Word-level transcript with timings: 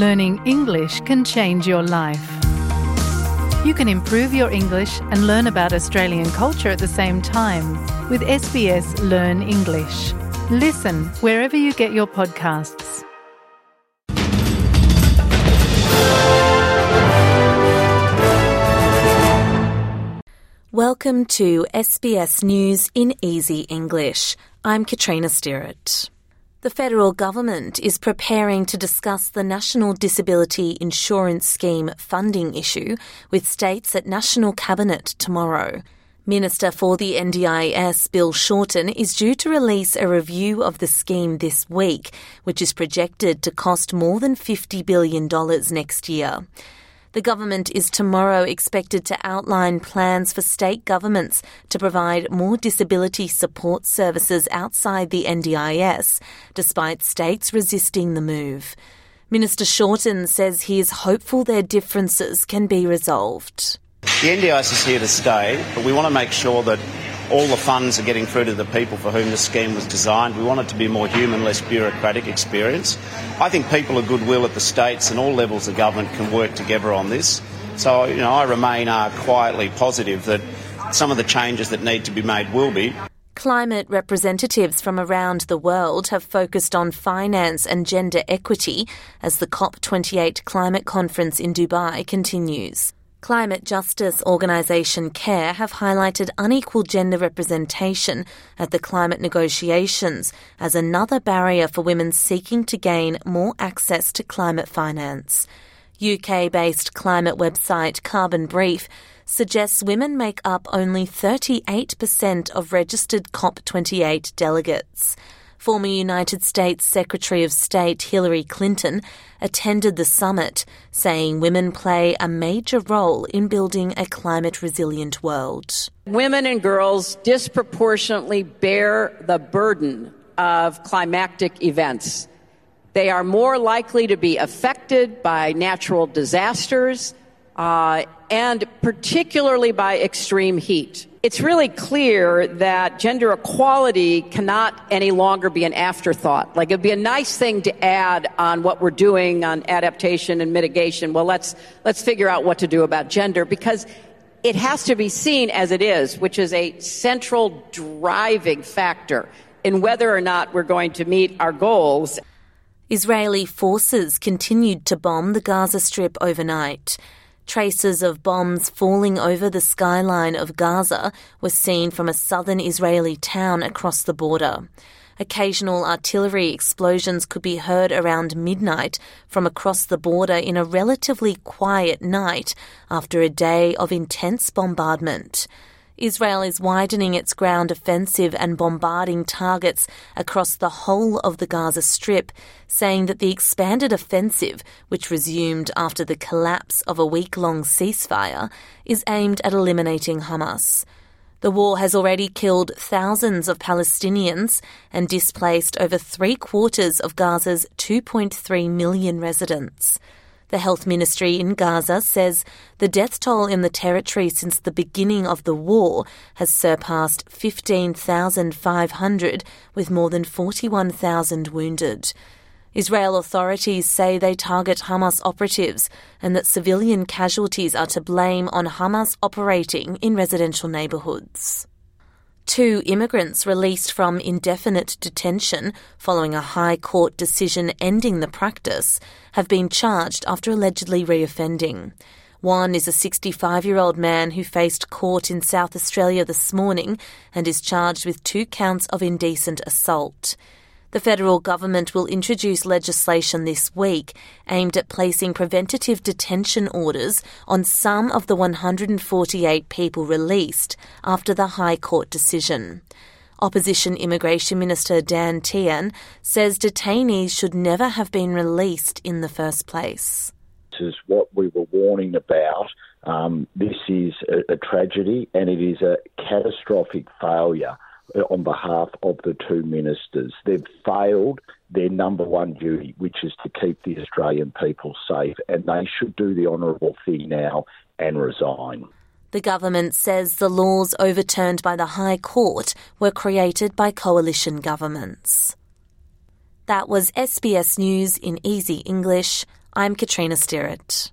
learning 0.00 0.40
English 0.46 1.02
can 1.02 1.22
change 1.22 1.66
your 1.66 1.82
life. 1.82 2.26
You 3.66 3.74
can 3.74 3.86
improve 3.86 4.32
your 4.32 4.50
English 4.50 4.98
and 5.10 5.26
learn 5.26 5.46
about 5.46 5.74
Australian 5.74 6.30
culture 6.30 6.70
at 6.70 6.78
the 6.78 6.88
same 6.88 7.20
time 7.20 7.66
with 8.08 8.22
SBS 8.22 8.98
Learn 9.10 9.42
English. 9.42 10.14
Listen 10.50 11.04
wherever 11.20 11.54
you 11.54 11.74
get 11.74 11.92
your 11.92 12.06
podcasts. 12.06 13.04
Welcome 20.72 21.26
to 21.40 21.66
SBS 21.74 22.42
News 22.42 22.88
in 22.94 23.12
Easy 23.20 23.60
English. 23.68 24.36
I'm 24.64 24.86
Katrina 24.86 25.28
Stirrett. 25.28 26.08
The 26.62 26.68
federal 26.68 27.12
government 27.12 27.78
is 27.78 27.96
preparing 27.96 28.66
to 28.66 28.76
discuss 28.76 29.30
the 29.30 29.42
National 29.42 29.94
Disability 29.94 30.76
Insurance 30.78 31.48
Scheme 31.48 31.90
funding 31.96 32.54
issue 32.54 32.96
with 33.30 33.48
states 33.48 33.96
at 33.96 34.06
National 34.06 34.52
Cabinet 34.52 35.06
tomorrow. 35.16 35.80
Minister 36.26 36.70
for 36.70 36.98
the 36.98 37.14
NDIS, 37.14 38.12
Bill 38.12 38.34
Shorten, 38.34 38.90
is 38.90 39.14
due 39.14 39.34
to 39.36 39.48
release 39.48 39.96
a 39.96 40.06
review 40.06 40.62
of 40.62 40.80
the 40.80 40.86
scheme 40.86 41.38
this 41.38 41.64
week, 41.70 42.10
which 42.44 42.60
is 42.60 42.74
projected 42.74 43.40
to 43.40 43.50
cost 43.50 43.94
more 43.94 44.20
than 44.20 44.34
$50 44.34 44.84
billion 44.84 45.30
next 45.70 46.10
year. 46.10 46.46
The 47.12 47.20
government 47.20 47.72
is 47.74 47.90
tomorrow 47.90 48.44
expected 48.44 49.04
to 49.06 49.18
outline 49.24 49.80
plans 49.80 50.32
for 50.32 50.42
state 50.42 50.84
governments 50.84 51.42
to 51.70 51.78
provide 51.78 52.30
more 52.30 52.56
disability 52.56 53.26
support 53.26 53.84
services 53.84 54.46
outside 54.52 55.10
the 55.10 55.24
NDIS, 55.24 56.20
despite 56.54 57.02
states 57.02 57.52
resisting 57.52 58.14
the 58.14 58.20
move. 58.20 58.76
Minister 59.28 59.64
Shorten 59.64 60.28
says 60.28 60.62
he 60.62 60.78
is 60.78 60.90
hopeful 60.90 61.42
their 61.42 61.64
differences 61.64 62.44
can 62.44 62.68
be 62.68 62.86
resolved. 62.86 63.80
The 64.02 64.28
NDIS 64.28 64.72
is 64.72 64.84
here 64.84 65.00
to 65.00 65.08
stay, 65.08 65.60
but 65.74 65.84
we 65.84 65.92
want 65.92 66.06
to 66.06 66.14
make 66.14 66.30
sure 66.30 66.62
that 66.62 66.78
all 67.30 67.46
the 67.46 67.56
funds 67.56 67.98
are 67.98 68.02
getting 68.02 68.26
through 68.26 68.44
to 68.44 68.54
the 68.54 68.64
people 68.64 68.96
for 68.96 69.10
whom 69.10 69.30
the 69.30 69.36
scheme 69.36 69.74
was 69.74 69.86
designed. 69.86 70.36
We 70.36 70.42
want 70.42 70.60
it 70.60 70.68
to 70.70 70.74
be 70.74 70.86
a 70.86 70.88
more 70.88 71.06
human, 71.06 71.44
less 71.44 71.60
bureaucratic 71.60 72.26
experience. 72.26 72.96
I 73.40 73.48
think 73.48 73.70
people 73.70 73.98
of 73.98 74.08
goodwill 74.08 74.44
at 74.44 74.54
the 74.54 74.60
states 74.60 75.10
and 75.10 75.18
all 75.18 75.32
levels 75.32 75.68
of 75.68 75.76
government 75.76 76.12
can 76.14 76.32
work 76.32 76.54
together 76.54 76.92
on 76.92 77.08
this. 77.08 77.40
So, 77.76 78.04
you 78.04 78.16
know, 78.16 78.32
I 78.32 78.44
remain 78.44 78.88
uh, 78.88 79.10
quietly 79.20 79.70
positive 79.70 80.24
that 80.24 80.40
some 80.92 81.10
of 81.10 81.16
the 81.16 81.22
changes 81.22 81.70
that 81.70 81.82
need 81.82 82.04
to 82.06 82.10
be 82.10 82.22
made 82.22 82.52
will 82.52 82.72
be. 82.72 82.92
Climate 83.36 83.86
representatives 83.88 84.80
from 84.80 84.98
around 84.98 85.42
the 85.42 85.56
world 85.56 86.08
have 86.08 86.22
focused 86.22 86.74
on 86.74 86.90
finance 86.90 87.64
and 87.64 87.86
gender 87.86 88.22
equity 88.28 88.86
as 89.22 89.38
the 89.38 89.46
COP28 89.46 90.44
climate 90.44 90.84
conference 90.84 91.40
in 91.40 91.54
Dubai 91.54 92.06
continues. 92.06 92.92
Climate 93.20 93.64
justice 93.64 94.22
organisation 94.24 95.10
CARE 95.10 95.52
have 95.52 95.72
highlighted 95.72 96.30
unequal 96.38 96.82
gender 96.82 97.18
representation 97.18 98.24
at 98.58 98.70
the 98.70 98.78
climate 98.78 99.20
negotiations 99.20 100.32
as 100.58 100.74
another 100.74 101.20
barrier 101.20 101.68
for 101.68 101.82
women 101.82 102.12
seeking 102.12 102.64
to 102.64 102.78
gain 102.78 103.18
more 103.26 103.52
access 103.58 104.10
to 104.12 104.22
climate 104.22 104.70
finance. 104.70 105.46
UK 106.02 106.50
based 106.50 106.94
climate 106.94 107.36
website 107.36 108.02
Carbon 108.02 108.46
Brief 108.46 108.88
suggests 109.26 109.82
women 109.82 110.16
make 110.16 110.40
up 110.42 110.66
only 110.72 111.06
38% 111.06 112.50
of 112.52 112.72
registered 112.72 113.24
COP28 113.32 114.34
delegates 114.34 115.14
former 115.60 115.86
United 115.86 116.42
States 116.42 116.86
Secretary 116.86 117.44
of 117.44 117.52
State 117.52 118.00
Hillary 118.00 118.42
Clinton 118.42 119.02
attended 119.42 119.96
the 119.96 120.06
summit, 120.06 120.64
saying 120.90 121.38
women 121.38 121.70
play 121.70 122.16
a 122.18 122.26
major 122.26 122.80
role 122.80 123.26
in 123.26 123.46
building 123.46 123.92
a 123.98 124.06
climate 124.06 124.62
resilient 124.62 125.22
world. 125.22 125.90
Women 126.06 126.46
and 126.46 126.62
girls 126.62 127.16
disproportionately 127.16 128.42
bear 128.42 129.14
the 129.26 129.38
burden 129.38 130.14
of 130.38 130.82
climactic 130.84 131.62
events. 131.62 132.26
They 132.94 133.10
are 133.10 133.22
more 133.22 133.58
likely 133.58 134.06
to 134.06 134.16
be 134.16 134.38
affected 134.38 135.22
by 135.22 135.52
natural 135.52 136.06
disasters 136.06 137.14
uh, 137.60 138.04
and 138.28 138.64
particularly 138.80 139.70
by 139.70 140.00
extreme 140.00 140.58
heat 140.58 141.06
it's 141.22 141.40
really 141.40 141.68
clear 141.68 142.46
that 142.46 142.98
gender 142.98 143.30
equality 143.30 144.22
cannot 144.22 144.86
any 144.90 145.10
longer 145.10 145.50
be 145.50 145.64
an 145.64 145.74
afterthought. 145.74 146.56
Like 146.56 146.70
it'd 146.70 146.80
be 146.80 146.92
a 146.92 146.96
nice 146.96 147.36
thing 147.36 147.60
to 147.62 147.84
add 147.84 148.26
on 148.38 148.62
what 148.62 148.80
we're 148.80 148.90
doing 148.90 149.44
on 149.44 149.62
adaptation 149.68 150.40
and 150.40 150.54
mitigation. 150.54 151.12
Well, 151.12 151.26
let's, 151.26 151.54
let's 151.84 152.02
figure 152.02 152.26
out 152.26 152.44
what 152.44 152.58
to 152.60 152.66
do 152.66 152.84
about 152.84 153.10
gender 153.10 153.44
because 153.44 153.86
it 154.42 154.56
has 154.56 154.84
to 154.84 154.96
be 154.96 155.10
seen 155.10 155.50
as 155.50 155.72
it 155.72 155.82
is, 155.82 156.16
which 156.18 156.38
is 156.38 156.54
a 156.54 156.78
central 156.80 157.62
driving 157.70 158.62
factor 158.62 159.28
in 159.62 159.82
whether 159.82 160.14
or 160.14 160.22
not 160.22 160.54
we're 160.54 160.62
going 160.62 160.92
to 160.92 161.04
meet 161.04 161.36
our 161.38 161.52
goals. 161.52 162.18
Israeli 162.88 163.44
forces 163.44 164.18
continued 164.18 164.86
to 164.86 164.96
bomb 164.96 165.34
the 165.34 165.42
Gaza 165.42 165.80
Strip 165.80 166.16
overnight. 166.22 166.96
Traces 167.46 168.02
of 168.02 168.22
bombs 168.22 168.70
falling 168.70 169.18
over 169.18 169.50
the 169.50 169.60
skyline 169.60 170.36
of 170.36 170.56
Gaza 170.56 171.12
were 171.40 171.50
seen 171.50 171.90
from 171.90 172.08
a 172.08 172.14
southern 172.14 172.60
Israeli 172.60 173.16
town 173.16 173.62
across 173.62 174.02
the 174.02 174.14
border. 174.14 174.68
Occasional 175.18 175.84
artillery 175.84 176.48
explosions 176.48 177.26
could 177.26 177.42
be 177.42 177.56
heard 177.56 177.92
around 177.92 178.36
midnight 178.36 178.98
from 179.28 179.46
across 179.46 179.84
the 179.84 179.98
border 179.98 180.34
in 180.34 180.56
a 180.56 180.64
relatively 180.64 181.34
quiet 181.44 182.00
night 182.00 182.54
after 182.90 183.20
a 183.20 183.28
day 183.28 183.74
of 183.76 183.92
intense 183.92 184.48
bombardment. 184.48 185.46
Israel 186.00 186.40
is 186.40 186.62
widening 186.62 187.12
its 187.12 187.34
ground 187.34 187.70
offensive 187.70 188.34
and 188.34 188.56
bombarding 188.56 189.22
targets 189.22 189.86
across 190.16 190.56
the 190.56 190.70
whole 190.70 191.18
of 191.18 191.36
the 191.36 191.46
Gaza 191.46 191.82
Strip, 191.82 192.32
saying 192.66 193.04
that 193.04 193.18
the 193.18 193.30
expanded 193.30 193.92
offensive, 193.92 194.62
which 194.88 195.10
resumed 195.10 195.70
after 195.76 196.02
the 196.02 196.16
collapse 196.16 196.80
of 196.82 196.98
a 196.98 197.04
week 197.04 197.36
long 197.36 197.64
ceasefire, 197.64 198.50
is 198.86 199.04
aimed 199.06 199.42
at 199.44 199.52
eliminating 199.52 200.22
Hamas. 200.22 200.86
The 201.42 201.50
war 201.50 201.78
has 201.78 201.94
already 201.94 202.28
killed 202.28 202.72
thousands 202.76 203.46
of 203.46 203.58
Palestinians 203.58 204.62
and 204.90 205.06
displaced 205.06 205.76
over 205.78 205.98
three 205.98 206.34
quarters 206.34 206.98
of 206.98 207.14
Gaza's 207.14 207.66
2.3 207.76 208.70
million 208.70 209.20
residents. 209.20 209.98
The 210.50 210.58
health 210.58 210.86
ministry 210.86 211.38
in 211.38 211.54
Gaza 211.54 212.00
says 212.00 212.44
the 212.78 212.88
death 212.88 213.20
toll 213.20 213.46
in 213.46 213.60
the 213.62 213.70
territory 213.70 214.28
since 214.28 214.58
the 214.58 214.72
beginning 214.72 215.24
of 215.24 215.44
the 215.44 215.54
war 215.54 216.04
has 216.34 216.52
surpassed 216.52 217.30
15,500, 217.30 219.44
with 219.76 219.90
more 219.90 220.10
than 220.10 220.24
41,000 220.24 221.48
wounded. 221.48 222.12
Israel 222.74 223.16
authorities 223.16 223.88
say 223.88 224.18
they 224.18 224.34
target 224.34 224.82
Hamas 224.86 225.20
operatives 225.24 225.88
and 226.20 226.34
that 226.34 226.46
civilian 226.46 227.06
casualties 227.06 227.76
are 227.76 227.86
to 227.86 228.00
blame 228.00 228.48
on 228.52 228.66
Hamas 228.66 229.16
operating 229.22 229.94
in 229.96 230.16
residential 230.16 230.68
neighbourhoods. 230.68 231.68
Two 232.46 232.82
immigrants 232.84 233.46
released 233.46 233.92
from 233.92 234.18
indefinite 234.18 234.96
detention 235.00 235.72
following 235.98 236.34
a 236.34 236.40
High 236.40 236.76
Court 236.76 237.16
decision 237.16 237.72
ending 237.80 238.20
the 238.20 238.28
practice 238.28 238.98
have 239.32 239.46
been 239.46 239.68
charged 239.68 240.24
after 240.26 240.50
allegedly 240.50 241.04
reoffending. 241.04 241.92
One 242.40 242.74
is 242.74 242.88
a 242.88 242.92
65 242.92 243.64
year 243.64 243.76
old 243.76 243.98
man 243.98 244.30
who 244.32 244.44
faced 244.44 244.88
court 244.90 245.30
in 245.30 245.42
South 245.42 245.76
Australia 245.76 246.24
this 246.24 246.52
morning 246.52 246.98
and 247.34 247.46
is 247.46 247.60
charged 247.60 248.06
with 248.06 248.24
two 248.24 248.46
counts 248.46 248.86
of 248.86 249.02
indecent 249.02 249.60
assault. 249.66 250.36
The 250.92 250.98
federal 251.00 251.38
government 251.38 251.94
will 251.94 252.06
introduce 252.06 252.66
legislation 252.66 253.44
this 253.44 253.74
week 253.76 254.16
aimed 254.48 254.76
at 254.76 254.88
placing 254.88 255.34
preventative 255.34 256.02
detention 256.02 256.66
orders 256.68 257.22
on 257.46 257.62
some 257.62 258.10
of 258.10 258.26
the 258.26 258.34
148 258.34 259.68
people 259.68 260.04
released 260.04 260.76
after 261.04 261.32
the 261.32 261.46
High 261.46 261.76
Court 261.76 262.10
decision. 262.10 262.82
Opposition 263.38 263.96
Immigration 263.96 264.58
Minister 264.58 265.00
Dan 265.00 265.40
Tehan 265.40 265.92
says 266.22 266.58
detainees 266.58 267.30
should 267.30 267.54
never 267.54 267.88
have 267.88 268.10
been 268.10 268.34
released 268.34 269.00
in 269.04 269.20
the 269.20 269.28
first 269.28 269.68
place. 269.68 270.32
This 270.72 270.88
is 270.88 270.94
what 271.06 271.28
we 271.34 271.48
were 271.48 271.66
warning 271.70 272.16
about. 272.16 272.66
Um, 273.04 273.46
this 273.54 273.76
is 273.88 274.12
a, 274.28 274.54
a 274.54 274.56
tragedy 274.56 275.28
and 275.34 275.48
it 275.48 275.62
is 275.62 275.80
a 275.82 275.98
catastrophic 276.18 277.06
failure 277.20 277.78
on 278.30 278.42
behalf 278.42 278.88
of 279.02 279.18
the 279.24 279.36
two 279.48 279.62
ministers. 279.62 280.32
They've 280.44 280.64
failed 280.84 281.40
their 281.70 281.88
number 281.88 282.24
one 282.24 282.54
duty, 282.54 282.94
which 282.98 283.18
is 283.22 283.32
to 283.42 283.48
keep 283.60 283.82
the 283.82 283.98
Australian 284.00 284.52
people 284.60 284.96
safe, 285.08 285.36
and 285.48 285.64
they 285.64 285.88
should 285.98 286.16
do 286.16 286.34
the 286.34 286.46
honourable 286.46 286.96
thing 287.04 287.28
now 287.28 287.64
and 287.98 288.20
resign. 288.20 288.84
The 289.30 289.40
government 289.40 289.94
says 289.94 290.36
the 290.36 290.48
laws 290.48 290.94
overturned 290.98 291.62
by 291.62 291.76
the 291.76 291.86
High 291.86 292.16
Court 292.16 292.74
were 292.98 293.12
created 293.12 293.76
by 293.76 293.92
coalition 293.92 294.56
governments. 294.56 295.56
That 296.66 296.88
was 296.88 297.12
SBS 297.12 297.78
News 297.78 298.16
in 298.16 298.38
Easy 298.44 298.78
English. 298.78 299.44
I'm 299.74 299.94
Katrina 299.94 300.34
Stirrett. 300.34 301.12